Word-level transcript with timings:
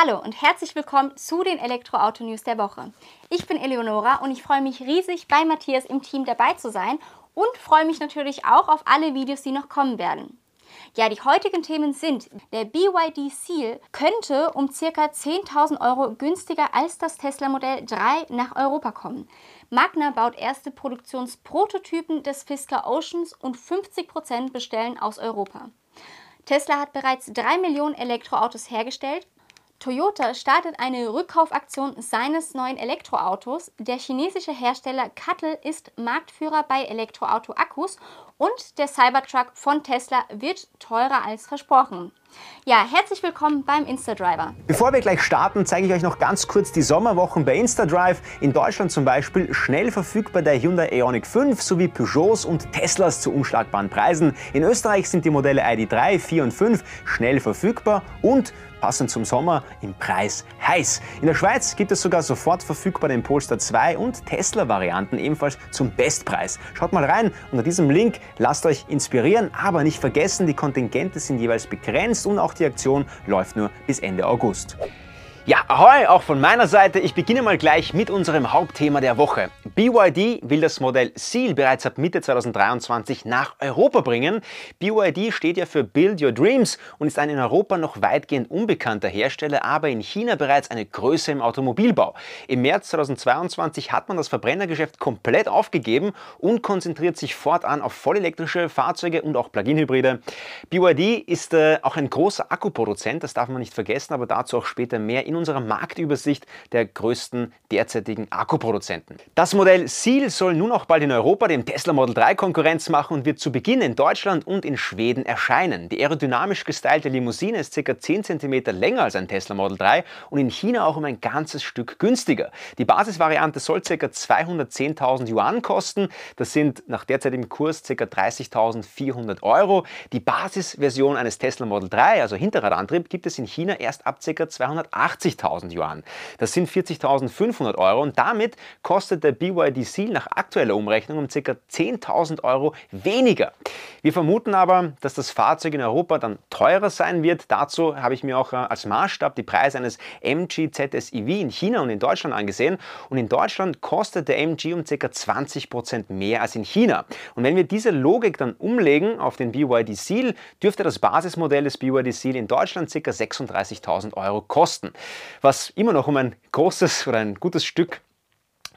Hallo 0.00 0.20
und 0.20 0.40
herzlich 0.40 0.76
willkommen 0.76 1.16
zu 1.16 1.42
den 1.42 1.58
Elektroauto-News 1.58 2.44
der 2.44 2.56
Woche. 2.56 2.92
Ich 3.30 3.48
bin 3.48 3.56
Eleonora 3.56 4.22
und 4.22 4.30
ich 4.30 4.44
freue 4.44 4.62
mich 4.62 4.80
riesig, 4.80 5.26
bei 5.26 5.44
Matthias 5.44 5.84
im 5.84 6.02
Team 6.02 6.24
dabei 6.24 6.52
zu 6.52 6.70
sein 6.70 7.00
und 7.34 7.56
freue 7.56 7.84
mich 7.84 7.98
natürlich 7.98 8.44
auch 8.44 8.68
auf 8.68 8.82
alle 8.84 9.14
Videos, 9.14 9.42
die 9.42 9.50
noch 9.50 9.68
kommen 9.68 9.98
werden. 9.98 10.40
Ja, 10.96 11.08
die 11.08 11.20
heutigen 11.20 11.64
Themen 11.64 11.94
sind, 11.94 12.30
der 12.52 12.64
BYD 12.64 13.32
Seal 13.32 13.80
könnte 13.90 14.52
um 14.52 14.68
ca. 14.68 15.06
10.000 15.06 15.80
Euro 15.80 16.14
günstiger 16.14 16.72
als 16.76 16.98
das 16.98 17.16
Tesla 17.16 17.48
Modell 17.48 17.84
3 17.84 18.26
nach 18.28 18.54
Europa 18.54 18.92
kommen. 18.92 19.28
Magna 19.68 20.12
baut 20.12 20.38
erste 20.38 20.70
Produktionsprototypen 20.70 22.22
des 22.22 22.44
Fisker 22.44 22.86
Oceans 22.86 23.32
und 23.32 23.56
50% 23.56 24.52
bestellen 24.52 24.96
aus 24.96 25.18
Europa. 25.18 25.70
Tesla 26.44 26.78
hat 26.78 26.92
bereits 26.92 27.32
3 27.32 27.58
Millionen 27.58 27.96
Elektroautos 27.96 28.70
hergestellt 28.70 29.26
Toyota 29.80 30.34
startet 30.34 30.80
eine 30.80 31.12
Rückkaufaktion 31.12 32.02
seines 32.02 32.52
neuen 32.52 32.78
Elektroautos. 32.78 33.70
Der 33.78 33.96
chinesische 33.96 34.50
Hersteller 34.50 35.08
Cuttle 35.10 35.54
ist 35.62 35.92
Marktführer 35.96 36.64
bei 36.64 36.82
Elektroauto-Akkus 36.82 37.96
und 38.38 38.78
der 38.78 38.88
Cybertruck 38.88 39.52
von 39.54 39.84
Tesla 39.84 40.24
wird 40.30 40.68
teurer 40.80 41.24
als 41.24 41.46
versprochen. 41.46 42.10
Ja, 42.68 42.84
herzlich 42.86 43.22
willkommen 43.22 43.64
beim 43.64 43.86
InstaDriver. 43.86 44.52
Bevor 44.66 44.92
wir 44.92 45.00
gleich 45.00 45.22
starten, 45.22 45.64
zeige 45.64 45.86
ich 45.86 45.92
euch 45.94 46.02
noch 46.02 46.18
ganz 46.18 46.46
kurz 46.46 46.70
die 46.70 46.82
Sommerwochen 46.82 47.46
bei 47.46 47.56
InstaDrive. 47.56 48.20
In 48.42 48.52
Deutschland 48.52 48.92
zum 48.92 49.06
Beispiel 49.06 49.54
schnell 49.54 49.90
verfügbar 49.90 50.42
der 50.42 50.60
Hyundai 50.60 50.90
Ioniq 50.90 51.26
5 51.26 51.62
sowie 51.62 51.88
Peugeots 51.88 52.44
und 52.44 52.70
Teslas 52.72 53.22
zu 53.22 53.32
unschlagbaren 53.32 53.88
Preisen. 53.88 54.36
In 54.52 54.64
Österreich 54.64 55.08
sind 55.08 55.24
die 55.24 55.30
Modelle 55.30 55.64
ID3, 55.64 56.18
4 56.18 56.42
und 56.42 56.52
5 56.52 56.84
schnell 57.06 57.40
verfügbar 57.40 58.02
und 58.20 58.52
passend 58.80 59.10
zum 59.10 59.24
Sommer 59.24 59.64
im 59.80 59.94
Preis 59.94 60.44
heiß. 60.66 61.00
In 61.20 61.26
der 61.26 61.34
Schweiz 61.34 61.76
gibt 61.76 61.92
es 61.92 62.00
sogar 62.00 62.22
sofort 62.22 62.62
verfügbar 62.62 63.08
den 63.08 63.22
Polestar 63.22 63.58
2 63.58 63.98
und 63.98 64.24
Tesla-Varianten 64.26 65.18
ebenfalls 65.18 65.58
zum 65.70 65.90
Bestpreis. 65.90 66.58
Schaut 66.74 66.92
mal 66.92 67.04
rein 67.04 67.32
unter 67.50 67.62
diesem 67.62 67.90
Link, 67.90 68.20
lasst 68.38 68.66
euch 68.66 68.84
inspirieren, 68.88 69.50
aber 69.60 69.82
nicht 69.82 69.98
vergessen, 69.98 70.46
die 70.46 70.54
Kontingente 70.54 71.18
sind 71.18 71.38
jeweils 71.38 71.66
begrenzt 71.66 72.17
und 72.26 72.38
auch 72.38 72.54
die 72.54 72.64
Aktion 72.64 73.06
läuft 73.26 73.56
nur 73.56 73.70
bis 73.86 73.98
Ende 73.98 74.26
August. 74.26 74.76
Ja, 75.48 75.64
ahoi, 75.66 76.06
auch 76.06 76.20
von 76.20 76.42
meiner 76.42 76.68
Seite. 76.68 76.98
Ich 76.98 77.14
beginne 77.14 77.40
mal 77.40 77.56
gleich 77.56 77.94
mit 77.94 78.10
unserem 78.10 78.52
Hauptthema 78.52 79.00
der 79.00 79.16
Woche. 79.16 79.48
BYD 79.74 80.40
will 80.42 80.60
das 80.60 80.78
Modell 80.78 81.10
Seal 81.14 81.54
bereits 81.54 81.86
ab 81.86 81.96
Mitte 81.96 82.20
2023 82.20 83.24
nach 83.24 83.56
Europa 83.58 84.02
bringen. 84.02 84.42
BYD 84.78 85.32
steht 85.32 85.56
ja 85.56 85.64
für 85.64 85.84
Build 85.84 86.20
Your 86.20 86.32
Dreams 86.32 86.76
und 86.98 87.06
ist 87.06 87.18
ein 87.18 87.30
in 87.30 87.38
Europa 87.38 87.78
noch 87.78 88.02
weitgehend 88.02 88.50
unbekannter 88.50 89.08
Hersteller, 89.08 89.64
aber 89.64 89.88
in 89.88 90.02
China 90.02 90.34
bereits 90.34 90.70
eine 90.70 90.84
Größe 90.84 91.32
im 91.32 91.40
Automobilbau. 91.40 92.12
Im 92.46 92.60
März 92.60 92.90
2022 92.90 93.90
hat 93.90 94.08
man 94.08 94.18
das 94.18 94.28
Verbrennergeschäft 94.28 94.98
komplett 94.98 95.48
aufgegeben 95.48 96.12
und 96.36 96.60
konzentriert 96.60 97.16
sich 97.16 97.34
fortan 97.34 97.80
auf 97.80 97.94
vollelektrische 97.94 98.68
Fahrzeuge 98.68 99.22
und 99.22 99.34
auch 99.34 99.50
Plug-in-Hybride. 99.50 100.20
BYD 100.68 101.26
ist 101.26 101.54
äh, 101.54 101.78
auch 101.80 101.96
ein 101.96 102.10
großer 102.10 102.52
Akkuproduzent, 102.52 103.22
das 103.22 103.32
darf 103.32 103.48
man 103.48 103.60
nicht 103.60 103.72
vergessen, 103.72 104.12
aber 104.12 104.26
dazu 104.26 104.58
auch 104.58 104.66
später 104.66 104.98
mehr 104.98 105.24
in 105.24 105.37
unserer 105.38 105.60
Marktübersicht 105.60 106.46
der 106.72 106.84
größten 106.84 107.52
derzeitigen 107.70 108.26
Akkuproduzenten. 108.30 109.16
Das 109.34 109.54
Modell 109.54 109.88
Seal 109.88 110.30
soll 110.30 110.54
nun 110.54 110.72
auch 110.72 110.84
bald 110.84 111.02
in 111.02 111.12
Europa 111.12 111.48
dem 111.48 111.64
Tesla 111.64 111.92
Model 111.92 112.14
3 112.14 112.34
Konkurrenz 112.34 112.88
machen 112.88 113.14
und 113.14 113.24
wird 113.24 113.38
zu 113.38 113.52
Beginn 113.52 113.80
in 113.80 113.94
Deutschland 113.94 114.46
und 114.46 114.64
in 114.64 114.76
Schweden 114.76 115.24
erscheinen. 115.24 115.88
Die 115.88 116.00
aerodynamisch 116.00 116.64
gestylte 116.64 117.08
Limousine 117.08 117.58
ist 117.58 117.74
ca. 117.74 117.98
10 117.98 118.24
cm 118.24 118.64
länger 118.78 119.02
als 119.02 119.16
ein 119.16 119.28
Tesla 119.28 119.54
Model 119.54 119.76
3 119.78 120.04
und 120.30 120.38
in 120.38 120.50
China 120.50 120.86
auch 120.86 120.96
um 120.96 121.04
ein 121.04 121.20
ganzes 121.20 121.62
Stück 121.62 121.98
günstiger. 121.98 122.50
Die 122.78 122.84
Basisvariante 122.84 123.60
soll 123.60 123.80
ca. 123.82 123.94
210.000 123.94 125.30
Yuan 125.30 125.62
kosten. 125.62 126.08
Das 126.36 126.52
sind 126.52 126.82
nach 126.88 127.04
derzeitigem 127.04 127.48
Kurs 127.48 127.82
ca. 127.82 127.92
30.400 127.92 129.42
Euro. 129.42 129.84
Die 130.12 130.20
Basisversion 130.20 131.16
eines 131.16 131.38
Tesla 131.38 131.66
Model 131.66 131.88
3, 131.88 132.22
also 132.22 132.36
Hinterradantrieb, 132.36 133.08
gibt 133.08 133.26
es 133.26 133.38
in 133.38 133.46
China 133.46 133.78
erst 133.78 134.06
ab 134.06 134.20
ca. 134.24 134.48
280 134.48 135.27
80.000 135.28 135.76
Yuan. 135.76 136.02
Das 136.38 136.52
sind 136.52 136.68
40.500 136.68 137.76
Euro 137.76 138.02
und 138.02 138.18
damit 138.18 138.56
kostet 138.82 139.24
der 139.24 139.32
BYD 139.32 139.84
Seal 139.84 140.10
nach 140.10 140.26
aktueller 140.28 140.76
Umrechnung 140.76 141.18
um 141.18 141.28
ca. 141.28 141.56
10.000 141.70 142.44
Euro 142.44 142.74
weniger. 142.90 143.52
Wir 144.02 144.12
vermuten 144.12 144.54
aber, 144.54 144.92
dass 145.00 145.14
das 145.14 145.30
Fahrzeug 145.30 145.74
in 145.74 145.80
Europa 145.80 146.18
dann 146.18 146.38
teurer 146.50 146.90
sein 146.90 147.22
wird. 147.22 147.44
Dazu 147.48 147.96
habe 147.96 148.14
ich 148.14 148.22
mir 148.22 148.38
auch 148.38 148.52
äh, 148.52 148.56
als 148.56 148.86
Maßstab 148.86 149.34
die 149.34 149.42
Preise 149.42 149.78
eines 149.78 149.98
MG 150.20 150.70
ZSEV 150.70 151.28
in 151.28 151.50
China 151.50 151.80
und 151.80 151.90
in 151.90 151.98
Deutschland 151.98 152.34
angesehen. 152.34 152.78
Und 153.08 153.18
in 153.18 153.28
Deutschland 153.28 153.80
kostet 153.80 154.28
der 154.28 154.38
MG 154.38 154.72
um 154.72 154.84
ca. 154.84 154.94
20% 154.94 156.12
mehr 156.12 156.42
als 156.42 156.54
in 156.54 156.64
China. 156.64 157.04
Und 157.34 157.44
wenn 157.44 157.56
wir 157.56 157.64
diese 157.64 157.90
Logik 157.90 158.38
dann 158.38 158.52
umlegen 158.52 159.18
auf 159.18 159.36
den 159.36 159.52
BYD 159.52 159.96
Seal, 159.96 160.34
dürfte 160.62 160.82
das 160.82 160.98
Basismodell 160.98 161.64
des 161.64 161.78
BYD 161.78 162.14
Seal 162.14 162.36
in 162.36 162.46
Deutschland 162.46 162.92
ca. 162.92 163.10
36.000 163.10 164.14
Euro 164.14 164.42
kosten 164.42 164.92
was 165.40 165.70
immer 165.70 165.92
noch 165.92 166.08
um 166.08 166.16
ein 166.16 166.36
großes 166.52 167.06
oder 167.06 167.18
ein 167.18 167.34
gutes 167.34 167.64
Stück 167.64 168.00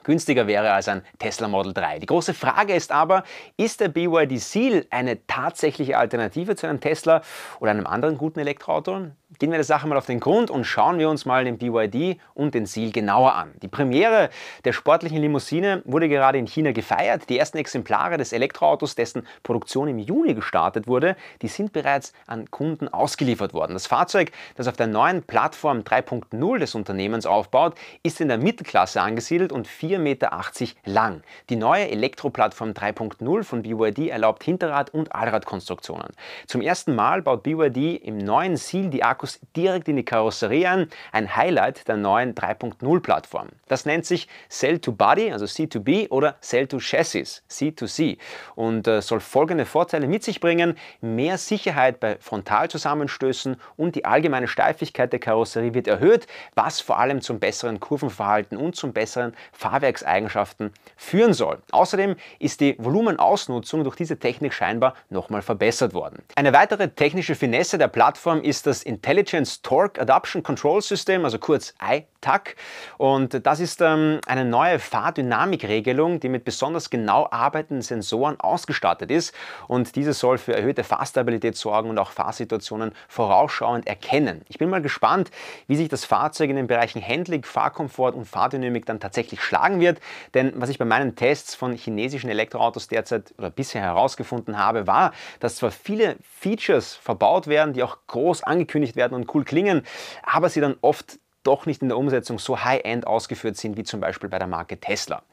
günstiger 0.04 0.48
wäre 0.48 0.72
als 0.72 0.88
ein 0.88 1.04
Tesla 1.20 1.48
Model 1.48 1.74
3. 1.74 2.00
Die 2.00 2.06
große 2.06 2.34
Frage 2.34 2.74
ist 2.74 2.92
aber, 2.92 3.24
ist 3.58 3.80
der 3.80 3.90
BYD 3.90 4.40
Seal 4.40 4.86
eine 4.90 5.26
tatsächliche 5.28 5.98
Alternative 5.98 6.56
zu 6.56 6.68
einem 6.68 6.80
Tesla 6.80 7.22
oder 7.60 7.72
einem 7.72 7.88
anderen 7.88 8.18
guten 8.18 8.40
Elektroauto? 8.40 9.12
Gehen 9.40 9.52
wir 9.52 9.58
der 9.58 9.64
Sache 9.64 9.88
mal 9.88 9.98
auf 9.98 10.06
den 10.06 10.20
Grund 10.20 10.52
und 10.52 10.66
schauen 10.66 11.00
wir 11.00 11.10
uns 11.10 11.26
mal 11.26 11.46
den 11.46 11.58
BYD 11.58 12.20
und 12.34 12.54
den 12.54 12.66
Seal 12.66 12.92
genauer 12.92 13.34
an. 13.34 13.54
Die 13.62 13.70
Premiere 13.70 14.30
der 14.66 14.74
sportlichen 14.74 15.20
Limousine 15.20 15.82
wurde 15.86 16.10
gerade 16.10 16.38
in 16.38 16.48
China 16.48 16.74
gefeiert. 16.74 17.30
Die 17.30 17.40
ersten 17.40 17.58
Exemplare 17.58 18.18
des 18.18 18.34
Elektroautos, 18.34 18.96
dessen 18.96 19.26
Produktion 19.44 19.88
im 19.88 20.00
Juni 20.00 20.34
gestartet 20.34 20.86
wurde, 20.86 21.16
die 21.42 21.48
sind 21.48 21.72
bereits 21.72 22.12
an 22.28 22.52
Kunden 22.52 22.90
ausgeliefert 22.90 23.54
worden. 23.54 23.74
Das 23.74 23.88
Fahrzeug, 23.88 24.32
das 24.56 24.68
auf 24.68 24.76
der 24.76 24.88
neuen 24.88 25.24
Plattform 25.24 25.80
3.0 25.80 26.60
des 26.60 26.76
Unternehmens 26.76 27.26
aufbaut, 27.26 27.76
ist 28.04 28.20
in 28.20 28.28
der 28.28 28.38
Mittelklasse 28.38 29.02
angesiedelt 29.02 29.54
und 29.54 29.68
4,80 29.98 30.00
Meter 30.00 30.44
lang. 30.86 31.22
Die 31.50 31.56
neue 31.56 31.90
Elektroplattform 31.90 32.72
3.0 32.72 33.44
von 33.44 33.62
BYD 33.62 34.10
erlaubt 34.10 34.44
Hinterrad- 34.44 34.92
und 34.92 35.14
Allradkonstruktionen. 35.14 36.12
Zum 36.48 36.62
ersten 36.62 36.96
Mal 36.96 37.22
baut 37.22 37.44
BYD 37.44 38.02
im 38.04 38.18
neuen 38.18 38.58
Seal 38.58 38.90
die 38.90 39.04
Akkus 39.04 39.40
direkt 39.56 39.88
in 39.88 39.96
die 39.96 40.06
Karosserie 40.06 40.70
ein, 40.70 40.90
ein 41.12 41.36
Highlight 41.36 41.88
der 41.88 41.98
neuen 41.98 42.36
3.0 42.36 43.00
Plattform. 43.02 43.50
Das 43.68 43.86
nennt 43.86 44.06
sich 44.06 44.28
Cell 44.50 44.80
to 44.80 44.92
Body, 44.92 45.32
also 45.32 45.46
C2B 45.46 46.10
oder 46.10 46.36
Cell 46.42 46.68
to 46.68 46.80
Chassis, 46.80 47.44
C2C 47.50 48.18
und 48.56 48.88
äh, 48.88 49.02
soll 49.02 49.20
folgende 49.20 49.66
Vorteile 49.66 50.08
mit 50.08 50.24
sich 50.24 50.40
bringen: 50.40 50.78
mehr 51.02 51.38
Sicherheit 51.38 52.00
bei 52.00 52.18
Frontalzusammenstößen 52.20 53.58
und 53.78 53.96
die 53.96 54.06
allgemeine 54.06 54.48
Steifigkeit 54.48 55.12
der 55.12 55.20
Karosserie 55.20 55.74
wird 55.74 55.88
erhöht, 55.88 56.28
was 56.56 56.82
vor 56.82 57.00
allem 57.00 57.22
zum 57.22 57.40
besseren 57.40 57.80
Kurvenverhalten 57.80 58.58
und 58.58 58.76
zum 58.76 58.94
besseren 58.94 59.34
Fahrwerkseigenschaften 59.82 60.72
führen 60.96 61.34
soll. 61.34 61.60
Außerdem 61.72 62.16
ist 62.40 62.62
die 62.62 62.76
Volumenausnutzung 62.78 63.84
durch 63.84 63.96
diese 63.96 64.18
Technik 64.18 64.54
scheinbar 64.54 64.94
nochmal 65.10 65.42
verbessert 65.42 65.94
worden. 65.94 66.22
Eine 66.36 66.54
weitere 66.54 66.90
technische 66.90 67.36
Finesse 67.36 67.78
der 67.78 67.88
Plattform 67.88 68.42
ist 68.42 68.68
das 68.68 68.84
Intelligence 68.84 69.62
Torque 69.62 70.00
Adaption 70.00 70.44
Control 70.44 70.82
System, 70.82 71.26
also 71.26 71.40
kurz 71.40 71.74
ITAC. 71.82 72.56
Und 72.98 73.46
das 73.46 73.60
ist 73.60 73.82
ähm, 73.82 74.20
eine 74.28 74.46
neue 74.46 74.78
Fahrdynamikregelung, 74.80 76.20
die 76.20 76.30
mit 76.30 76.46
besonders 76.46 76.90
genau 76.90 77.28
arbeitenden 77.32 77.82
Sensoren 77.82 78.40
ausgestattet 78.40 79.10
ist. 79.10 79.34
Und 79.68 79.96
diese 79.96 80.14
soll 80.14 80.38
für 80.38 80.56
erhöhte 80.56 80.84
Fahrstabilität 80.84 81.58
sorgen 81.58 81.90
und 81.90 81.98
auch 81.98 82.12
Fahrsituationen 82.12 82.94
vorausschauend 83.08 83.88
erkennen. 83.88 84.42
Ich 84.50 84.60
bin 84.60 84.70
mal 84.70 84.82
gespannt, 84.82 85.32
wie 85.68 85.76
sich 85.76 85.90
das 85.90 86.06
Fahrzeug 86.06 86.50
in 86.52 86.56
den 86.56 86.68
Bereichen 86.68 87.02
Handling, 87.06 87.44
Fahrkomfort 87.44 88.14
und 88.14 88.26
Fahrdynamik 88.26 88.86
dann 88.86 89.00
tatsächlich 89.00 89.42
schlagen 89.42 89.71
wird. 89.80 90.00
Denn 90.34 90.54
was 90.56 90.70
ich 90.70 90.78
bei 90.78 90.86
meinen 90.86 91.16
Tests 91.16 91.56
von 91.56 91.74
chinesischen 91.74 92.30
Elektroautos 92.30 92.88
derzeit 92.88 93.34
oder 93.38 93.50
bisher 93.50 93.82
herausgefunden 93.82 94.58
habe, 94.58 94.88
war, 94.88 95.14
dass 95.40 95.56
zwar 95.56 95.72
viele 95.72 96.18
Features 96.22 96.96
verbaut 96.96 97.48
werden, 97.48 97.74
die 97.74 97.84
auch 97.84 97.98
groß 98.08 98.44
angekündigt 98.44 98.96
werden 98.96 99.14
und 99.14 99.34
cool 99.34 99.44
klingen, 99.46 99.84
aber 100.24 100.50
sie 100.50 100.62
dann 100.62 100.76
oft 100.82 101.21
doch 101.44 101.66
nicht 101.66 101.82
in 101.82 101.90
der 101.90 101.98
Umsetzung 101.98 102.40
so 102.40 102.64
high-end 102.64 103.08
ausgeführt 103.08 103.58
sind 103.58 103.78
wie 103.78 103.84
zum 103.84 104.00
Beispiel 104.00 104.30
bei 104.30 104.40
der 104.40 104.48
Marke 104.48 104.80
Tesla. 104.80 105.24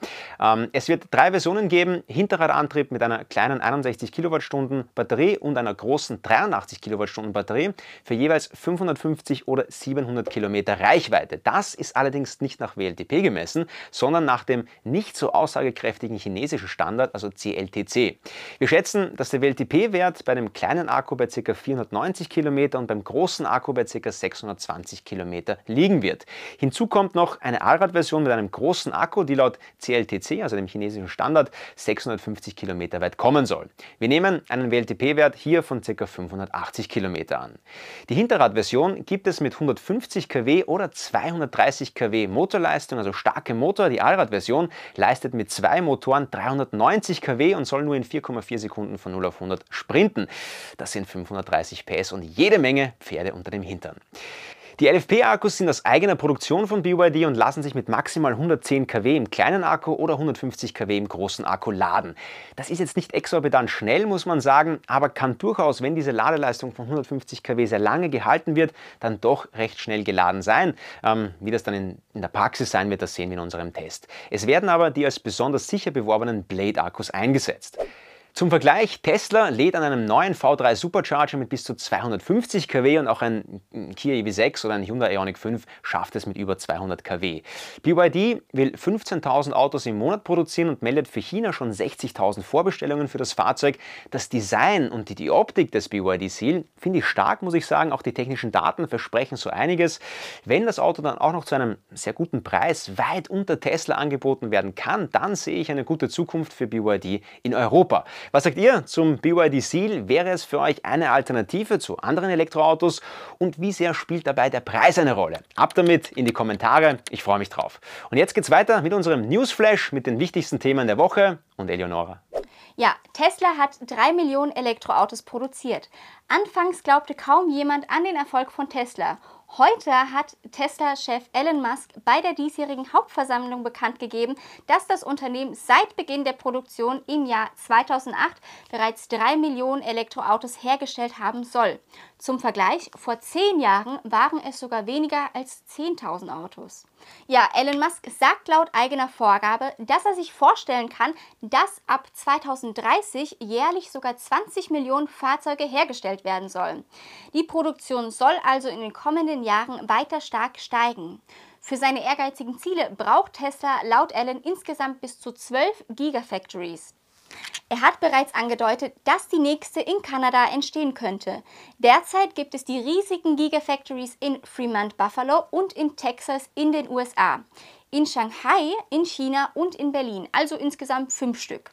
Ähm, 0.41 0.69
es 0.73 0.89
wird 0.89 1.05
drei 1.11 1.31
Versionen 1.31 1.69
geben, 1.69 2.03
Hinterradantrieb 2.07 2.91
mit 2.91 3.03
einer 3.03 3.25
kleinen 3.25 3.61
61 3.61 4.13
Kilowattstunden 4.13 4.89
Batterie 4.95 5.39
und 5.39 5.57
einer 5.59 5.75
großen 5.75 6.23
83 6.23 6.81
Kilowattstunden 6.81 7.33
Batterie 7.33 7.71
für 8.05 8.15
jeweils 8.15 8.51
550 8.55 9.49
oder 9.49 9.67
700 9.69 10.31
Kilometer 10.31 10.81
Reichweite. 10.81 11.39
Das 11.39 11.75
ist 11.75 11.97
allerdings 11.97 12.41
nicht 12.41 12.61
nach 12.61 12.77
WLTP 12.77 13.23
gemessen, 13.23 13.67
sondern 13.91 14.25
nach 14.25 14.45
dem 14.45 14.67
nicht 14.85 15.17
so 15.17 15.33
aussagekräftigen 15.33 16.19
chinesischen 16.19 16.69
Standard, 16.69 17.15
also 17.15 17.31
CLTC. 17.31 18.19
Wir 18.59 18.69
schätzen, 18.69 19.15
dass 19.17 19.31
der 19.31 19.43
WLTP-Wert 19.43 20.25
bei 20.25 20.33
einem 20.33 20.53
kleinen 20.53 20.89
Akku 20.89 21.17
bei 21.17 21.27
ca. 21.27 21.55
490 21.55 22.29
Kilometer 22.29 22.79
und 22.79 22.87
beim 22.87 23.05
großen 23.05 23.47
Akku 23.47 23.73
bei 23.73 23.85
ca. 23.85 24.13
620 24.13 25.05
Kilometer 25.05 25.59
liegen 25.67 25.98
wird. 26.03 26.27
Hinzu 26.59 26.87
kommt 26.87 27.15
noch 27.15 27.41
eine 27.41 27.63
Allradversion 27.63 28.23
mit 28.23 28.33
einem 28.33 28.51
großen 28.51 28.93
Akku, 28.93 29.25
die 29.25 29.35
laut 29.35 29.59
CLTC, 29.81 30.43
also 30.43 30.57
dem 30.57 30.67
chinesischen 30.67 31.09
Standard, 31.09 31.51
650 31.77 32.57
Kilometer 32.57 33.01
weit 33.01 33.17
kommen 33.17 33.47
soll. 33.47 33.69
Wir 33.99 34.09
nehmen 34.09 34.43
einen 34.49 34.71
WLTP-Wert 34.71 35.37
hier 35.37 35.63
von 35.63 35.81
ca. 35.81 36.07
580 36.07 36.89
Kilometer 36.89 37.41
an. 37.41 37.55
Die 38.09 38.15
Hinterradversion 38.15 39.05
gibt 39.05 39.27
es 39.27 39.41
mit 39.41 39.55
150 39.55 40.29
kW 40.29 40.65
oder 40.65 40.91
230 40.91 41.95
kW 41.95 42.27
Motorleistung, 42.29 42.99
also 42.99 43.13
starke 43.13 43.55
Motor. 43.55 43.89
Die 43.89 44.01
Allradversion 44.01 44.71
leistet 44.97 45.35
mit 45.35 45.51
zwei 45.51 45.81
Motoren 45.81 46.31
390 46.31 47.21
kW 47.21 47.55
und 47.55 47.65
soll 47.65 47.85
nur 47.85 47.97
in 47.97 48.05
4,4 48.05 48.59
Sekunden 48.59 48.99
von 48.99 49.13
0 49.13 49.27
auf 49.27 49.35
100 49.37 49.65
sprinten. 49.71 50.29
Das 50.77 50.93
sind 50.93 51.07
530 51.07 51.87
PS 51.87 52.13
und 52.13 52.23
jede 52.23 52.59
Menge 52.59 52.93
Pferde 53.01 53.35
unter 53.35 53.51
dem 53.51 53.63
Hintern. 53.63 53.97
Die 54.81 54.87
LFP-Akkus 54.87 55.57
sind 55.57 55.69
aus 55.69 55.85
eigener 55.85 56.15
Produktion 56.15 56.69
von 56.69 56.83
BYD 56.83 57.27
und 57.27 57.35
lassen 57.35 57.65
sich 57.65 57.75
mit 57.75 57.89
maximal 57.89 58.35
110 58.35 58.87
kW 58.87 59.17
im 59.17 59.29
kleinen 59.29 59.65
Akku 59.65 59.93
oder 59.93 60.15
150 60.15 60.73
kW 60.73 60.97
im 60.97 61.09
großen 61.09 61.45
Akku 61.45 61.73
laden. 61.73 62.15
Das 62.55 62.71
ist 62.71 62.79
jetzt 62.79 62.95
nicht 62.95 63.13
exorbitant 63.13 63.71
schnell, 63.71 64.07
muss 64.07 64.25
man 64.25 64.41
sagen, 64.41 64.79
aber 64.87 65.09
kann 65.09 65.37
durchaus, 65.37 65.83
wenn 65.83 65.97
diese 65.97 66.13
Ladeleistung 66.13 66.71
von 66.71 66.85
150 66.85 67.43
kW 67.43 67.67
sehr 67.67 67.81
lange 67.81 68.09
gehalten 68.09 68.55
wird, 68.55 68.73
dann 69.01 69.21
doch 69.21 69.49
recht 69.55 69.81
schnell 69.81 70.05
geladen 70.05 70.43
sein. 70.43 70.75
Ähm, 71.03 71.35
wie 71.41 71.51
das 71.51 71.65
dann 71.65 71.75
in, 71.75 71.99
in 72.15 72.21
der 72.21 72.29
Praxis 72.29 72.71
sein 72.71 72.89
wird, 72.89 73.03
das 73.03 73.17
sehen 73.17 73.31
wir 73.31 73.37
in 73.37 73.43
unserem 73.43 73.73
Test. 73.73 74.07
Es 74.31 74.47
werden 74.47 74.69
aber 74.69 74.93
die 74.93 75.05
als 75.05 75.19
besonders 75.19 75.67
sicher 75.67 75.91
beworbenen 75.91 76.45
Blade-Akkus 76.45 77.11
eingesetzt. 77.11 77.79
Zum 78.35 78.51
Vergleich, 78.51 79.01
Tesla 79.03 79.49
lädt 79.49 79.75
an 79.75 79.83
einem 79.83 80.05
neuen 80.05 80.35
V3 80.35 80.77
Supercharger 80.77 81.39
mit 81.39 81.49
bis 81.49 81.65
zu 81.65 81.75
250 81.75 82.69
kW 82.69 82.99
und 82.99 83.09
auch 83.09 83.21
ein 83.21 83.61
Kia 83.97 84.15
EV6 84.15 84.65
oder 84.65 84.75
ein 84.75 84.87
Hyundai 84.87 85.13
Ioniq 85.15 85.39
5 85.39 85.65
schafft 85.83 86.15
es 86.15 86.25
mit 86.25 86.37
über 86.37 86.57
200 86.57 87.03
kW. 87.03 87.43
BYD 87.83 88.43
will 88.53 88.75
15.000 88.77 89.53
Autos 89.53 89.87
im 89.87 89.99
Monat 89.99 90.23
produzieren 90.23 90.69
und 90.69 90.83
meldet 90.83 91.09
für 91.09 91.19
China 91.21 91.53
schon 91.53 91.73
60.000 91.73 92.43
Vorbestellungen 92.43 93.09
für 93.09 93.19
das 93.19 93.33
Fahrzeug. 93.33 93.79
Das 94.13 94.29
Design 94.29 94.91
und 94.91 95.19
die, 95.19 95.31
Optik 95.31 95.73
des 95.73 95.89
BYD 95.89 96.31
Seal 96.31 96.65
finde 96.77 97.01
ich 97.01 97.07
stark, 97.07 97.43
muss 97.43 97.55
ich 97.55 97.67
sagen. 97.67 97.91
Auch 97.91 98.03
die 98.03 98.15
technischen 98.15 98.53
Daten 98.53 98.87
versprechen 98.87 99.35
so 99.35 99.51
einiges. 99.51 99.99
Wenn 100.45 100.65
das 100.65 100.79
Auto 100.79 101.03
dann 101.03 101.19
auch 101.19 101.33
noch 101.33 101.45
zu 101.45 101.57
einem 101.57 101.77
sehr 101.91 102.13
guten 102.13 102.45
Preis 102.45 102.97
weit 102.97 103.29
unter 103.29 103.59
Tesla 103.59 103.97
angeboten 103.97 104.53
werden 104.53 104.77
kann, 104.77 105.11
dann 105.11 105.35
sehe 105.35 105.59
ich 105.59 105.73
eine 105.73 105.85
gute 105.85 106.09
Zukunft 106.09 106.53
für 106.53 106.69
BYD 106.69 107.23
in 107.43 107.55
Europa. 107.55 108.05
Was 108.33 108.45
sagt 108.45 108.59
ihr 108.59 108.87
zum 108.87 109.19
BYD 109.19 109.63
Seal? 109.63 110.09
Wäre 110.09 110.31
es 110.31 110.45
für 110.45 110.61
euch 110.61 110.85
eine 110.85 111.11
Alternative 111.11 111.79
zu 111.79 111.99
anderen 111.99 112.31
Elektroautos? 112.31 113.01
Und 113.39 113.61
wie 113.61 113.73
sehr 113.73 113.95
spielt 113.95 114.27
dabei 114.27 114.51
der 114.51 114.61
Preis 114.61 114.99
eine 114.99 115.13
Rolle? 115.13 115.43
Ab 115.57 115.75
damit 115.75 116.13
in 116.13 116.25
die 116.25 116.33
Kommentare, 116.33 116.99
ich 117.11 117.23
freue 117.23 117.39
mich 117.39 117.49
drauf. 117.49 117.81
Und 118.11 118.19
jetzt 118.19 118.35
geht's 118.35 118.51
weiter 118.51 118.83
mit 118.83 118.93
unserem 118.93 119.29
Newsflash 119.29 119.93
mit 119.93 120.07
den 120.07 120.19
wichtigsten 120.19 120.59
Themen 120.61 120.87
der 120.87 120.99
Woche 120.99 121.39
und 121.57 121.71
Eleonora. 121.71 122.21
Ja, 122.77 122.95
Tesla 123.13 123.57
hat 123.59 123.79
drei 123.91 124.13
Millionen 124.13 124.53
Elektroautos 124.53 125.23
produziert. 125.23 125.91
Anfangs 126.29 126.85
glaubte 126.85 127.15
kaum 127.15 127.51
jemand 127.51 127.91
an 127.91 128.05
den 128.05 128.15
Erfolg 128.15 128.53
von 128.53 128.69
Tesla. 128.69 129.19
Heute 129.57 129.91
hat 129.91 130.37
Tesla-Chef 130.53 131.25
Elon 131.33 131.63
Musk 131.63 131.91
bei 132.05 132.21
der 132.21 132.35
diesjährigen 132.35 132.93
Hauptversammlung 132.93 133.65
bekannt 133.65 133.99
gegeben, 133.99 134.35
dass 134.67 134.87
das 134.87 135.03
Unternehmen 135.03 135.55
seit 135.55 135.97
Beginn 135.97 136.25
der 136.25 136.35
Produktion 136.35 137.03
im 137.07 137.25
Jahr 137.25 137.49
2008 137.57 138.37
bereits 138.71 139.09
drei 139.09 139.37
Millionen 139.37 139.81
Elektroautos 139.81 140.63
hergestellt 140.63 141.19
haben 141.19 141.45
soll. 141.45 141.81
Zum 142.19 142.41
Vergleich, 142.41 142.91
vor 142.97 143.21
zehn 143.21 143.61
Jahren 143.61 144.01
waren 144.03 144.41
es 144.41 144.59
sogar 144.59 144.87
weniger 144.87 145.31
als 145.35 145.63
10.000 145.71 146.35
Autos. 146.35 146.85
Ja, 147.29 147.49
Elon 147.55 147.79
Musk 147.79 148.11
sagt 148.11 148.49
laut 148.49 148.69
eigener 148.73 149.09
Vorgabe, 149.09 149.73
dass 149.79 150.05
er 150.05 150.15
sich 150.15 150.33
vorstellen 150.33 150.89
kann, 150.89 151.15
dass 151.43 151.81
ab 151.87 152.09
2030 152.13 153.37
jährlich 153.39 153.93
sogar 153.93 154.17
20 154.17 154.71
Millionen 154.71 155.07
Fahrzeuge 155.07 155.63
hergestellt 155.63 156.25
werden 156.25 156.49
sollen. 156.49 156.85
Die 157.35 157.45
Produktion 157.45 158.11
soll 158.11 158.35
also 158.43 158.69
in 158.69 158.81
den 158.81 158.93
kommenden 158.93 159.45
Jahren 159.45 159.89
weiter 159.89 160.21
stark 160.21 160.59
steigen. 160.59 161.23
Für 161.61 161.77
seine 161.77 162.05
ehrgeizigen 162.05 162.59
Ziele 162.59 162.91
braucht 162.97 163.35
Tesla 163.35 163.81
laut 163.85 164.11
Elon 164.11 164.41
insgesamt 164.43 165.01
bis 165.01 165.21
zu 165.21 165.31
12 165.31 165.85
Gigafactories. 165.91 166.95
Er 167.69 167.83
hat 167.83 168.01
bereits 168.01 168.35
angedeutet, 168.35 168.95
dass 169.05 169.29
die 169.29 169.39
nächste 169.39 169.81
in 169.81 170.01
Kanada 170.03 170.47
entstehen 170.47 170.95
könnte. 170.95 171.43
Derzeit 171.79 172.35
gibt 172.35 172.55
es 172.55 172.65
die 172.65 172.79
riesigen 172.79 173.37
Gigafactories 173.37 174.17
in 174.21 174.41
Fremont, 174.45 174.97
Buffalo 174.97 175.45
und 175.51 175.75
in 175.75 175.95
Texas 175.97 176.49
in 176.55 176.73
den 176.73 176.89
USA, 176.89 177.45
in 177.91 178.07
Shanghai, 178.07 178.73
in 178.91 179.05
China 179.05 179.51
und 179.55 179.75
in 179.75 179.93
Berlin, 179.93 180.29
also 180.33 180.57
insgesamt 180.57 181.13
fünf 181.13 181.41
Stück. 181.41 181.73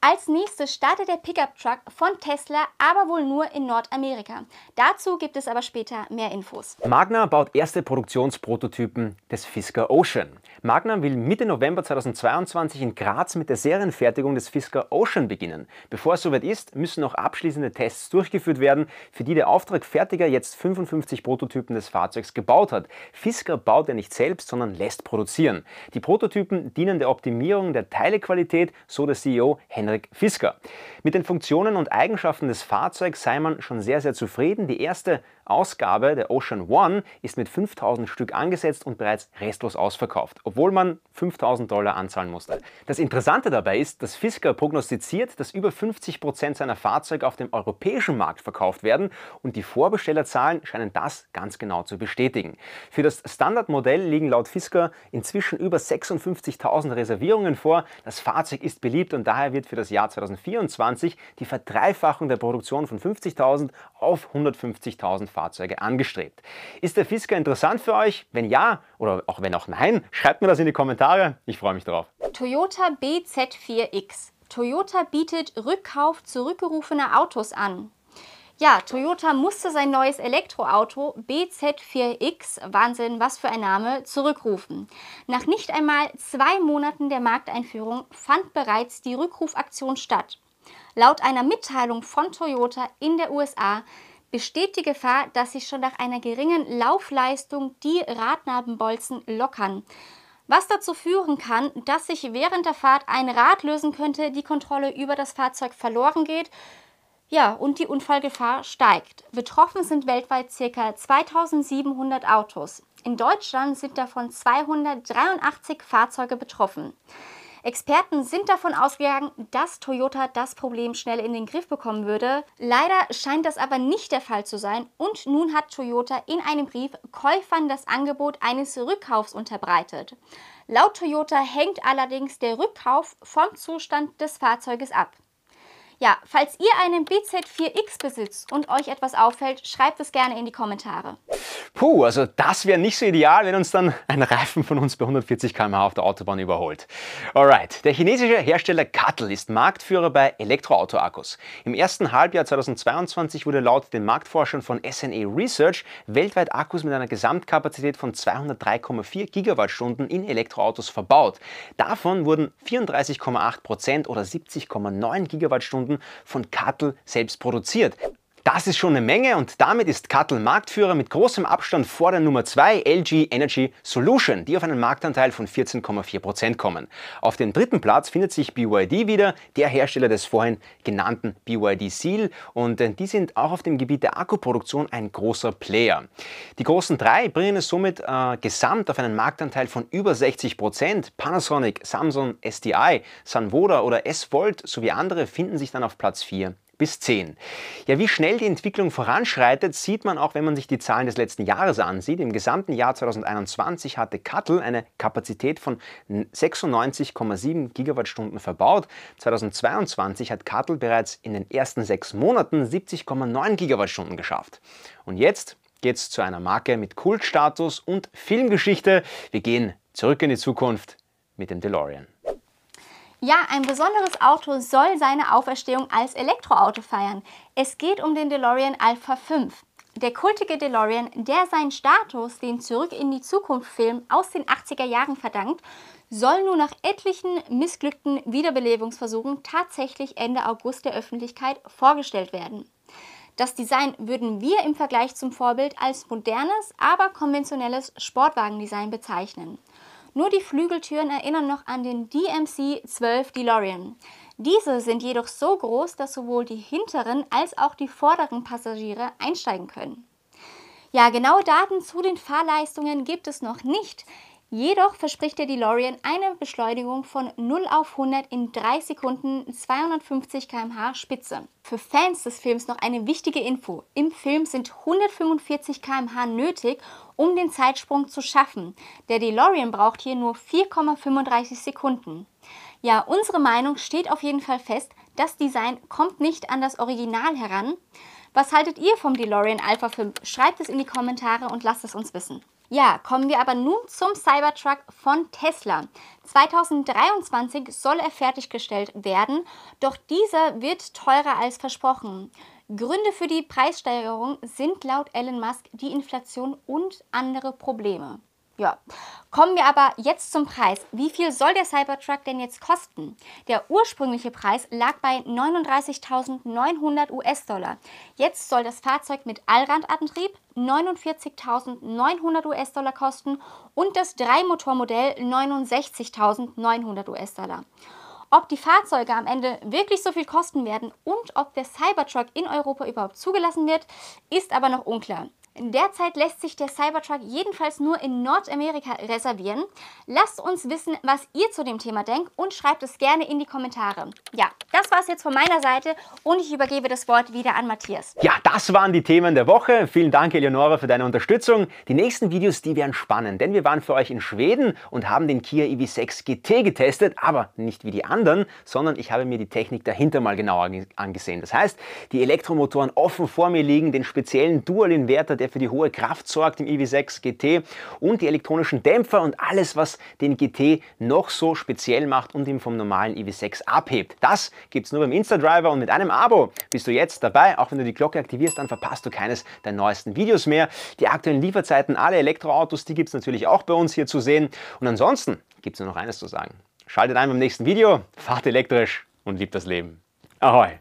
Als 0.00 0.28
nächstes 0.28 0.74
startet 0.74 1.08
der 1.08 1.16
Pickup-Truck 1.16 1.80
von 1.96 2.10
Tesla, 2.20 2.64
aber 2.78 3.08
wohl 3.08 3.24
nur 3.24 3.50
in 3.54 3.66
Nordamerika. 3.66 4.44
Dazu 4.74 5.16
gibt 5.16 5.36
es 5.36 5.48
aber 5.48 5.62
später 5.62 6.06
mehr 6.10 6.30
Infos. 6.30 6.76
Magna 6.86 7.24
baut 7.26 7.50
erste 7.54 7.82
Produktionsprototypen 7.82 9.16
des 9.30 9.46
Fisker 9.46 9.90
Ocean. 9.90 10.28
Magna 10.62 11.02
will 11.02 11.16
Mitte 11.16 11.46
November 11.46 11.82
2022 11.82 12.82
in 12.82 12.94
Graz 12.94 13.34
mit 13.34 13.48
der 13.48 13.56
Serienfertigung 13.56 14.34
des 14.34 14.48
Fisker 14.48 14.86
Ocean 14.90 15.28
beginnen. 15.28 15.68
Bevor 15.90 16.14
es 16.14 16.22
soweit 16.22 16.44
ist, 16.44 16.76
müssen 16.76 17.00
noch 17.00 17.14
abschließende 17.14 17.72
Tests 17.72 18.10
durchgeführt 18.10 18.60
werden, 18.60 18.88
für 19.12 19.24
die 19.24 19.34
der 19.34 19.48
Auftragfertiger 19.48 20.26
jetzt 20.26 20.54
55 20.56 21.22
Prototypen 21.22 21.74
des 21.74 21.88
Fahrzeugs 21.88 22.34
gebaut 22.34 22.72
hat. 22.72 22.88
Fisker 23.12 23.56
baut 23.56 23.88
er 23.88 23.94
nicht 23.94 24.12
selbst, 24.12 24.48
sondern 24.48 24.74
lässt 24.74 25.04
produzieren. 25.04 25.64
Die 25.94 26.00
Prototypen 26.00 26.72
dienen 26.74 26.98
der 26.98 27.10
Optimierung 27.10 27.72
der 27.72 27.90
Teilequalität, 27.90 28.72
so 28.86 29.06
der 29.06 29.14
CEO 29.14 29.53
Henrik 29.68 30.08
Fisker. 30.12 30.56
Mit 31.02 31.14
den 31.14 31.24
Funktionen 31.24 31.76
und 31.76 31.92
Eigenschaften 31.92 32.48
des 32.48 32.62
Fahrzeugs 32.62 33.22
sei 33.22 33.40
man 33.40 33.60
schon 33.60 33.80
sehr, 33.80 34.00
sehr 34.00 34.14
zufrieden. 34.14 34.66
Die 34.66 34.80
erste 34.80 35.22
Ausgabe 35.44 36.14
der 36.14 36.30
Ocean 36.30 36.68
One 36.68 37.02
ist 37.22 37.36
mit 37.36 37.48
5000 37.48 38.08
Stück 38.08 38.34
angesetzt 38.34 38.86
und 38.86 38.98
bereits 38.98 39.30
restlos 39.40 39.76
ausverkauft, 39.76 40.40
obwohl 40.44 40.72
man 40.72 40.98
5000 41.12 41.70
Dollar 41.70 41.96
anzahlen 41.96 42.30
musste. 42.30 42.60
Das 42.86 42.98
Interessante 42.98 43.50
dabei 43.50 43.78
ist, 43.78 44.02
dass 44.02 44.16
Fisker 44.16 44.54
prognostiziert, 44.54 45.38
dass 45.38 45.52
über 45.52 45.72
50 45.72 46.20
Prozent 46.20 46.56
seiner 46.56 46.76
Fahrzeuge 46.76 47.26
auf 47.26 47.36
dem 47.36 47.52
europäischen 47.52 48.16
Markt 48.16 48.40
verkauft 48.40 48.82
werden 48.82 49.10
und 49.42 49.56
die 49.56 49.62
Vorbestellerzahlen 49.62 50.64
scheinen 50.64 50.92
das 50.92 51.26
ganz 51.32 51.58
genau 51.58 51.82
zu 51.82 51.98
bestätigen. 51.98 52.56
Für 52.90 53.02
das 53.02 53.22
Standardmodell 53.26 54.02
liegen 54.02 54.28
laut 54.28 54.48
Fisker 54.48 54.92
inzwischen 55.12 55.58
über 55.58 55.76
56.000 55.76 56.96
Reservierungen 56.96 57.56
vor. 57.56 57.84
Das 58.04 58.20
Fahrzeug 58.20 58.62
ist 58.62 58.80
beliebt 58.80 59.14
und 59.14 59.24
daher 59.24 59.52
wird 59.52 59.66
für 59.66 59.76
das 59.76 59.90
Jahr 59.90 60.08
2024 60.08 61.16
die 61.38 61.44
Verdreifachung 61.44 62.28
der 62.28 62.36
Produktion 62.36 62.86
von 62.86 62.98
50.000 62.98 63.70
auf 63.98 64.34
150.000 64.34 65.28
Fahrzeuge 65.34 65.82
angestrebt. 65.82 66.40
Ist 66.80 66.96
der 66.96 67.04
Fisker 67.04 67.36
interessant 67.36 67.80
für 67.80 67.94
euch? 67.94 68.26
Wenn 68.32 68.48
ja 68.48 68.82
oder 68.98 69.24
auch 69.26 69.42
wenn 69.42 69.54
auch 69.54 69.68
nein, 69.68 70.04
schreibt 70.10 70.40
mir 70.40 70.48
das 70.48 70.58
in 70.58 70.66
die 70.66 70.72
Kommentare. 70.72 71.36
Ich 71.44 71.58
freue 71.58 71.74
mich 71.74 71.84
drauf. 71.84 72.06
Toyota 72.32 72.90
BZ4X. 73.02 74.30
Toyota 74.48 75.02
bietet 75.02 75.52
Rückkauf 75.56 76.22
zurückgerufener 76.22 77.20
Autos 77.20 77.52
an. 77.52 77.90
Ja, 78.58 78.80
Toyota 78.80 79.34
musste 79.34 79.72
sein 79.72 79.90
neues 79.90 80.20
Elektroauto 80.20 81.16
BZ4X, 81.28 82.60
Wahnsinn, 82.72 83.18
was 83.18 83.36
für 83.36 83.48
ein 83.48 83.60
Name, 83.60 84.04
zurückrufen. 84.04 84.86
Nach 85.26 85.46
nicht 85.46 85.74
einmal 85.74 86.12
zwei 86.16 86.60
Monaten 86.60 87.08
der 87.08 87.18
Markteinführung 87.18 88.04
fand 88.12 88.52
bereits 88.52 89.02
die 89.02 89.14
Rückrufaktion 89.14 89.96
statt. 89.96 90.38
Laut 90.94 91.20
einer 91.24 91.42
Mitteilung 91.42 92.04
von 92.04 92.30
Toyota 92.30 92.88
in 93.00 93.16
der 93.16 93.32
USA 93.32 93.82
besteht 94.34 94.76
die 94.76 94.82
Gefahr, 94.82 95.28
dass 95.32 95.52
sich 95.52 95.68
schon 95.68 95.80
nach 95.80 95.96
einer 96.00 96.18
geringen 96.18 96.66
Laufleistung 96.76 97.76
die 97.84 98.00
Radnabenbolzen 98.00 99.22
lockern. 99.28 99.84
Was 100.48 100.66
dazu 100.66 100.92
führen 100.92 101.38
kann, 101.38 101.70
dass 101.84 102.08
sich 102.08 102.32
während 102.32 102.66
der 102.66 102.74
Fahrt 102.74 103.04
ein 103.06 103.28
Rad 103.28 103.62
lösen 103.62 103.92
könnte, 103.92 104.32
die 104.32 104.42
Kontrolle 104.42 104.92
über 104.96 105.14
das 105.14 105.34
Fahrzeug 105.34 105.72
verloren 105.72 106.24
geht. 106.24 106.50
Ja, 107.28 107.52
und 107.52 107.78
die 107.78 107.86
Unfallgefahr 107.86 108.64
steigt. 108.64 109.22
Betroffen 109.30 109.84
sind 109.84 110.08
weltweit 110.08 110.48
ca. 110.48 110.96
2700 110.96 112.28
Autos. 112.28 112.82
In 113.04 113.16
Deutschland 113.16 113.78
sind 113.78 113.98
davon 113.98 114.32
283 114.32 115.80
Fahrzeuge 115.80 116.36
betroffen. 116.36 116.92
Experten 117.64 118.24
sind 118.24 118.50
davon 118.50 118.74
ausgegangen, 118.74 119.30
dass 119.50 119.80
Toyota 119.80 120.28
das 120.28 120.54
Problem 120.54 120.92
schnell 120.92 121.18
in 121.18 121.32
den 121.32 121.46
Griff 121.46 121.66
bekommen 121.66 122.04
würde. 122.04 122.44
Leider 122.58 122.94
scheint 123.10 123.46
das 123.46 123.56
aber 123.56 123.78
nicht 123.78 124.12
der 124.12 124.20
Fall 124.20 124.44
zu 124.44 124.58
sein 124.58 124.86
und 124.98 125.24
nun 125.24 125.54
hat 125.54 125.72
Toyota 125.72 126.22
in 126.26 126.40
einem 126.40 126.66
Brief 126.66 126.92
Käufern 127.10 127.70
das 127.70 127.88
Angebot 127.88 128.36
eines 128.42 128.76
Rückkaufs 128.76 129.32
unterbreitet. 129.32 130.14
Laut 130.66 130.98
Toyota 130.98 131.38
hängt 131.38 131.82
allerdings 131.86 132.38
der 132.38 132.58
Rückkauf 132.58 133.16
vom 133.22 133.54
Zustand 133.54 134.20
des 134.20 134.36
Fahrzeuges 134.36 134.92
ab. 134.92 135.12
Ja, 135.98 136.16
falls 136.24 136.58
ihr 136.58 136.70
einen 136.84 137.04
BZ4X 137.04 138.02
besitzt 138.02 138.52
und 138.52 138.68
euch 138.68 138.88
etwas 138.88 139.14
auffällt, 139.14 139.66
schreibt 139.66 140.00
es 140.00 140.10
gerne 140.10 140.38
in 140.38 140.44
die 140.44 140.52
Kommentare. 140.52 141.16
Puh, 141.72 142.04
also 142.04 142.26
das 142.26 142.66
wäre 142.66 142.78
nicht 142.78 142.98
so 142.98 143.06
ideal, 143.06 143.46
wenn 143.46 143.54
uns 143.54 143.70
dann 143.70 143.94
ein 144.08 144.22
Reifen 144.22 144.64
von 144.64 144.78
uns 144.78 144.96
bei 144.96 145.04
140 145.04 145.54
km/h 145.54 145.86
auf 145.86 145.94
der 145.94 146.04
Autobahn 146.04 146.38
überholt. 146.38 146.86
Alright, 147.32 147.84
der 147.84 147.92
chinesische 147.92 148.38
Hersteller 148.38 148.84
Cuttle 148.84 149.32
ist 149.32 149.50
Marktführer 149.50 150.10
bei 150.10 150.34
Elektroauto-Akkus. 150.38 151.38
Im 151.64 151.74
ersten 151.74 152.12
Halbjahr 152.12 152.44
2022 152.44 153.46
wurde 153.46 153.60
laut 153.60 153.92
den 153.92 154.04
Marktforschern 154.04 154.62
von 154.62 154.80
SNE 154.88 155.26
Research 155.26 155.84
weltweit 156.06 156.54
Akkus 156.54 156.84
mit 156.84 156.92
einer 156.92 157.06
Gesamtkapazität 157.06 157.96
von 157.96 158.12
203,4 158.12 159.30
Gigawattstunden 159.30 160.08
in 160.08 160.24
Elektroautos 160.28 160.88
verbaut. 160.88 161.38
Davon 161.76 162.24
wurden 162.24 162.52
34,8 162.66 163.62
Prozent 163.62 164.08
oder 164.08 164.22
70,9 164.22 165.28
Gigawattstunden 165.28 165.83
Stunden 165.84 166.02
von 166.24 166.50
Cuttle 166.50 166.96
selbst 167.04 167.38
produziert. 167.38 167.96
Das 168.46 168.66
ist 168.66 168.76
schon 168.76 168.94
eine 168.94 169.00
Menge 169.00 169.38
und 169.38 169.58
damit 169.58 169.88
ist 169.88 170.10
Cuttle 170.10 170.38
Marktführer 170.38 170.94
mit 170.94 171.08
großem 171.08 171.46
Abstand 171.46 171.86
vor 171.86 172.10
der 172.10 172.20
Nummer 172.20 172.44
2 172.44 172.80
LG 172.80 173.28
Energy 173.30 173.72
Solution, 173.82 174.44
die 174.44 174.54
auf 174.54 174.62
einen 174.62 174.78
Marktanteil 174.78 175.32
von 175.32 175.48
14,4% 175.48 176.58
kommen. 176.58 176.86
Auf 177.22 177.38
dem 177.38 177.54
dritten 177.54 177.80
Platz 177.80 178.10
findet 178.10 178.32
sich 178.32 178.52
BYD 178.52 179.06
wieder, 179.06 179.34
der 179.56 179.68
Hersteller 179.68 180.10
des 180.10 180.26
vorhin 180.26 180.58
genannten 180.84 181.36
BYD 181.46 181.90
Seal 181.90 182.30
und 182.52 182.82
äh, 182.82 182.92
die 182.92 183.06
sind 183.06 183.34
auch 183.34 183.50
auf 183.50 183.62
dem 183.62 183.78
Gebiet 183.78 184.02
der 184.02 184.18
Akkuproduktion 184.18 184.92
ein 184.92 185.10
großer 185.10 185.52
Player. 185.52 186.04
Die 186.58 186.64
großen 186.64 186.98
drei 186.98 187.28
bringen 187.28 187.56
es 187.56 187.68
somit 187.68 188.00
äh, 188.00 188.36
gesamt 188.42 188.90
auf 188.90 188.98
einen 188.98 189.16
Marktanteil 189.16 189.68
von 189.68 189.86
über 189.90 190.12
60%. 190.12 191.12
Panasonic, 191.16 191.80
Samsung, 191.82 192.34
SDI, 192.42 193.00
Sunwoda 193.24 193.80
oder 193.80 194.06
S-Volt 194.06 194.68
sowie 194.68 194.90
andere 194.90 195.26
finden 195.26 195.56
sich 195.56 195.70
dann 195.70 195.82
auf 195.82 195.96
Platz 195.96 196.22
4 196.22 196.54
bis 196.78 197.00
10. 197.00 197.36
Ja, 197.86 197.98
wie 197.98 198.08
schnell 198.08 198.38
die 198.38 198.46
Entwicklung 198.46 198.90
voranschreitet, 198.90 199.74
sieht 199.74 200.04
man 200.04 200.18
auch, 200.18 200.34
wenn 200.34 200.44
man 200.44 200.56
sich 200.56 200.66
die 200.66 200.78
Zahlen 200.78 201.06
des 201.06 201.16
letzten 201.16 201.44
Jahres 201.44 201.78
ansieht. 201.78 202.20
Im 202.20 202.32
gesamten 202.32 202.72
Jahr 202.72 202.94
2021 202.94 203.98
hatte 203.98 204.18
Cuttle 204.18 204.60
eine 204.60 204.84
Kapazität 204.98 205.60
von 205.60 205.80
96,7 206.08 207.72
Gigawattstunden 207.72 208.38
verbaut. 208.38 208.88
2022 209.18 210.30
hat 210.30 210.46
Cuttle 210.46 210.76
bereits 210.76 211.18
in 211.22 211.32
den 211.32 211.50
ersten 211.50 211.84
sechs 211.84 212.14
Monaten 212.14 212.64
70,9 212.64 213.56
Gigawattstunden 213.56 214.16
geschafft. 214.16 214.60
Und 215.04 215.16
jetzt 215.16 215.56
geht 215.80 215.96
es 215.96 216.10
zu 216.10 216.22
einer 216.22 216.40
Marke 216.40 216.76
mit 216.76 216.96
Kultstatus 216.96 217.78
und 217.78 218.08
Filmgeschichte. 218.14 219.02
Wir 219.30 219.40
gehen 219.40 219.74
zurück 219.92 220.22
in 220.22 220.30
die 220.30 220.36
Zukunft 220.36 220.96
mit 221.36 221.50
dem 221.50 221.60
DeLorean. 221.60 222.06
Ja, 223.26 223.36
ein 223.48 223.62
besonderes 223.62 224.20
Auto 224.20 224.60
soll 224.60 224.98
seine 224.98 225.32
Auferstehung 225.32 225.90
als 225.90 226.12
Elektroauto 226.12 226.82
feiern. 226.82 227.22
Es 227.54 227.78
geht 227.78 228.04
um 228.04 228.14
den 228.14 228.28
DeLorean 228.28 228.76
Alpha 228.78 229.16
5. 229.16 229.64
Der 229.96 230.12
kultige 230.12 230.58
DeLorean, 230.58 231.08
der 231.14 231.46
seinen 231.50 231.70
Status 231.70 232.38
den 232.38 232.60
Zurück 232.60 232.92
in 232.92 233.10
die 233.10 233.22
Zukunft 233.22 233.70
Film 233.70 234.02
aus 234.10 234.28
den 234.28 234.44
80er 234.44 234.84
Jahren 234.84 235.16
verdankt, 235.16 235.64
soll 236.10 236.44
nun 236.44 236.58
nach 236.58 236.72
etlichen 236.82 237.42
missglückten 237.48 238.20
Wiederbelebungsversuchen 238.26 239.42
tatsächlich 239.42 240.18
Ende 240.18 240.44
August 240.44 240.84
der 240.84 240.92
Öffentlichkeit 240.92 241.58
vorgestellt 241.66 242.34
werden. 242.34 242.68
Das 243.36 243.54
Design 243.54 243.94
würden 243.96 244.42
wir 244.42 244.60
im 244.66 244.74
Vergleich 244.74 245.14
zum 245.14 245.32
Vorbild 245.32 245.80
als 245.80 246.10
modernes, 246.10 246.74
aber 246.76 247.08
konventionelles 247.08 247.94
Sportwagendesign 247.96 248.90
bezeichnen. 248.90 249.56
Nur 250.16 250.30
die 250.30 250.40
Flügeltüren 250.40 251.10
erinnern 251.10 251.48
noch 251.48 251.66
an 251.66 251.82
den 251.82 252.08
DMC-12 252.08 253.32
DeLorean. 253.32 253.96
Diese 254.36 254.80
sind 254.80 255.02
jedoch 255.02 255.26
so 255.26 255.56
groß, 255.56 255.96
dass 255.96 256.14
sowohl 256.14 256.44
die 256.44 256.56
hinteren 256.56 257.24
als 257.30 257.58
auch 257.58 257.74
die 257.74 257.88
vorderen 257.88 258.44
Passagiere 258.44 259.10
einsteigen 259.18 259.66
können. 259.66 260.06
Ja, 260.92 261.10
genaue 261.10 261.42
Daten 261.42 261.80
zu 261.80 262.00
den 262.02 262.16
Fahrleistungen 262.16 263.04
gibt 263.04 263.26
es 263.26 263.42
noch 263.42 263.64
nicht. 263.64 264.06
Jedoch 264.56 264.94
verspricht 264.94 265.40
der 265.40 265.46
DeLorean 265.46 265.96
eine 266.04 266.36
Beschleunigung 266.36 267.02
von 267.02 267.32
0 267.36 267.66
auf 267.68 267.98
100 267.98 268.30
in 268.30 268.52
3 268.52 268.82
Sekunden 268.82 269.52
250 269.52 270.46
km/h 270.48 270.94
Spitze. 270.94 271.48
Für 271.64 271.76
Fans 271.76 272.22
des 272.22 272.38
Films 272.38 272.68
noch 272.68 272.78
eine 272.78 273.04
wichtige 273.08 273.40
Info. 273.40 273.82
Im 273.94 274.12
Film 274.12 274.46
sind 274.46 274.72
145 274.86 275.82
km/h 275.82 276.26
nötig, 276.26 276.80
um 277.16 277.34
den 277.34 277.50
Zeitsprung 277.50 278.06
zu 278.06 278.22
schaffen. 278.22 278.76
Der 279.08 279.18
DeLorean 279.18 279.72
braucht 279.72 280.02
hier 280.02 280.14
nur 280.14 280.36
4,35 280.36 281.56
Sekunden. 281.56 282.28
Ja, 282.80 283.00
unsere 283.00 283.40
Meinung 283.40 283.76
steht 283.76 284.08
auf 284.08 284.22
jeden 284.22 284.40
Fall 284.40 284.60
fest, 284.60 284.92
das 285.16 285.36
Design 285.36 285.80
kommt 285.88 286.20
nicht 286.20 286.50
an 286.50 286.60
das 286.60 286.78
Original 286.78 287.36
heran. 287.36 287.74
Was 288.34 288.52
haltet 288.52 288.78
ihr 288.78 288.96
vom 288.98 289.14
DeLorean 289.14 289.60
Alpha 289.60 289.88
5? 289.88 290.14
Schreibt 290.22 290.60
es 290.60 290.68
in 290.68 290.78
die 290.78 290.84
Kommentare 290.84 291.48
und 291.48 291.64
lasst 291.64 291.82
es 291.82 291.96
uns 291.96 292.14
wissen. 292.14 292.40
Ja, 292.70 292.98
kommen 292.98 293.28
wir 293.28 293.40
aber 293.40 293.54
nun 293.54 293.76
zum 293.86 294.14
Cybertruck 294.14 294.78
von 294.88 295.30
Tesla. 295.30 295.82
2023 296.24 297.68
soll 297.74 297.98
er 297.98 298.10
fertiggestellt 298.10 298.90
werden, 298.94 299.46
doch 299.80 299.96
dieser 299.96 300.62
wird 300.62 300.94
teurer 300.94 301.38
als 301.38 301.58
versprochen. 301.58 302.32
Gründe 302.68 303.12
für 303.12 303.26
die 303.26 303.42
Preissteigerung 303.42 304.38
sind 304.42 304.82
laut 304.84 305.10
Elon 305.12 305.38
Musk 305.38 305.68
die 305.72 305.92
Inflation 305.92 306.56
und 306.66 307.04
andere 307.12 307.52
Probleme. 307.52 308.20
Ja, 308.56 308.78
kommen 309.32 309.56
wir 309.56 309.64
aber 309.64 309.92
jetzt 309.96 310.30
zum 310.30 310.46
Preis. 310.46 310.86
Wie 310.92 311.10
viel 311.10 311.32
soll 311.32 311.54
der 311.54 311.64
Cybertruck 311.64 312.22
denn 312.22 312.38
jetzt 312.38 312.60
kosten? 312.60 313.16
Der 313.48 313.68
ursprüngliche 313.68 314.30
Preis 314.30 314.68
lag 314.70 314.94
bei 315.02 315.16
39.900 315.26 317.10
US-Dollar. 317.10 317.78
Jetzt 318.14 318.48
soll 318.48 318.62
das 318.62 318.78
Fahrzeug 318.78 319.26
mit 319.26 319.42
Allradantrieb 319.46 320.38
49.900 320.54 322.46
US-Dollar 322.46 322.92
kosten 322.92 323.42
und 323.74 323.96
das 323.96 324.14
Dreimotormodell 324.14 325.14
69.900 325.14 327.08
US-Dollar. 327.08 327.64
Ob 328.30 328.48
die 328.48 328.56
Fahrzeuge 328.56 329.14
am 329.14 329.26
Ende 329.26 329.58
wirklich 329.64 330.00
so 330.00 330.12
viel 330.12 330.26
kosten 330.26 330.64
werden 330.64 330.92
und 331.02 331.34
ob 331.34 331.54
der 331.54 331.64
Cybertruck 331.64 332.28
in 332.34 332.46
Europa 332.46 332.86
überhaupt 332.86 333.16
zugelassen 333.16 333.66
wird, 333.66 333.84
ist 334.30 334.52
aber 334.52 334.68
noch 334.68 334.86
unklar. 334.86 335.28
Derzeit 335.56 336.16
lässt 336.16 336.40
sich 336.40 336.56
der 336.56 336.66
Cybertruck 336.66 337.20
jedenfalls 337.22 337.78
nur 337.78 338.02
in 338.02 338.24
Nordamerika 338.24 338.94
reservieren. 339.08 339.62
Lasst 340.08 340.40
uns 340.40 340.68
wissen, 340.68 340.96
was 341.04 341.28
ihr 341.32 341.48
zu 341.52 341.62
dem 341.62 341.78
Thema 341.78 342.02
denkt 342.02 342.32
und 342.34 342.52
schreibt 342.52 342.82
es 342.82 342.98
gerne 342.98 343.30
in 343.30 343.38
die 343.38 343.46
Kommentare. 343.46 344.10
Ja, 344.32 344.46
das 344.72 344.90
war 344.90 344.98
es 344.98 345.06
jetzt 345.06 345.22
von 345.22 345.32
meiner 345.32 345.60
Seite 345.62 345.94
und 346.24 346.40
ich 346.40 346.52
übergebe 346.52 346.88
das 346.88 347.06
Wort 347.06 347.32
wieder 347.32 347.54
an 347.54 347.68
Matthias. 347.68 348.16
Ja, 348.20 348.32
das 348.42 348.72
waren 348.72 348.92
die 348.92 349.04
Themen 349.04 349.36
der 349.36 349.46
Woche. 349.46 349.86
Vielen 349.86 350.10
Dank, 350.10 350.34
Eleonora, 350.34 350.76
für 350.76 350.88
deine 350.88 351.04
Unterstützung. 351.04 351.68
Die 351.86 351.94
nächsten 351.94 352.32
Videos, 352.32 352.60
die 352.60 352.74
werden 352.74 352.92
spannend, 352.92 353.40
denn 353.40 353.52
wir 353.52 353.62
waren 353.62 353.80
für 353.80 353.94
euch 353.94 354.10
in 354.10 354.20
Schweden 354.20 354.76
und 354.90 355.08
haben 355.08 355.28
den 355.28 355.40
Kia 355.40 355.66
EV6 355.66 356.24
GT 356.24 356.64
getestet, 356.64 357.14
aber 357.20 357.50
nicht 357.54 357.84
wie 357.84 357.92
die 357.92 358.04
anderen, 358.04 358.46
sondern 358.64 358.98
ich 358.98 359.12
habe 359.12 359.24
mir 359.24 359.38
die 359.38 359.48
Technik 359.48 359.84
dahinter 359.84 360.20
mal 360.20 360.34
genauer 360.34 360.68
angesehen. 360.96 361.40
Das 361.40 361.54
heißt, 361.54 361.78
die 362.10 362.22
Elektromotoren 362.22 362.90
offen 362.96 363.28
vor 363.28 363.50
mir 363.50 363.62
liegen, 363.62 363.92
den 363.92 364.02
speziellen 364.02 364.64
Dual-Inverter, 364.64 365.43
der 365.44 365.50
für 365.50 365.58
die 365.58 365.68
hohe 365.68 365.90
Kraft 365.90 366.26
sorgt 366.26 366.60
im 366.60 366.66
EV6 366.66 367.20
GT 367.20 367.66
und 368.00 368.22
die 368.22 368.28
elektronischen 368.28 368.82
Dämpfer 368.82 369.20
und 369.20 369.38
alles, 369.38 369.76
was 369.76 369.98
den 370.22 370.38
GT 370.38 370.82
noch 370.98 371.28
so 371.28 371.54
speziell 371.54 372.06
macht 372.06 372.34
und 372.34 372.48
ihn 372.48 372.60
vom 372.60 372.78
normalen 372.78 373.14
EV6 373.14 373.62
abhebt. 373.66 374.16
Das 374.20 374.50
gibt 374.70 374.86
es 374.86 374.92
nur 374.92 375.02
beim 375.02 375.12
Insta-Driver 375.12 375.70
und 375.70 375.80
mit 375.80 375.90
einem 375.90 376.10
Abo 376.10 376.50
bist 376.70 376.86
du 376.86 376.92
jetzt 376.92 377.22
dabei. 377.22 377.58
Auch 377.58 377.70
wenn 377.70 377.78
du 377.78 377.84
die 377.84 377.92
Glocke 377.92 378.18
aktivierst, 378.18 378.56
dann 378.56 378.68
verpasst 378.68 379.04
du 379.04 379.10
keines 379.10 379.44
der 379.66 379.72
neuesten 379.72 380.16
Videos 380.16 380.46
mehr. 380.46 380.70
Die 380.98 381.08
aktuellen 381.08 381.42
Lieferzeiten, 381.42 381.94
alle 381.94 382.16
Elektroautos, 382.16 382.86
die 382.86 382.94
gibt 382.94 383.10
es 383.10 383.12
natürlich 383.12 383.46
auch 383.46 383.64
bei 383.64 383.74
uns 383.74 383.92
hier 383.92 384.06
zu 384.06 384.20
sehen. 384.20 384.48
Und 384.80 384.86
ansonsten 384.86 385.42
gibt 385.60 385.76
es 385.76 385.80
nur 385.80 385.90
noch 385.90 385.96
eines 385.96 386.18
zu 386.18 386.26
sagen. 386.26 386.54
Schaltet 386.86 387.18
ein 387.18 387.28
beim 387.28 387.38
nächsten 387.38 387.66
Video, 387.66 388.00
fahrt 388.16 388.46
elektrisch 388.46 389.06
und 389.24 389.38
liebt 389.38 389.54
das 389.54 389.66
Leben. 389.66 390.00
Ahoi! 390.40 390.78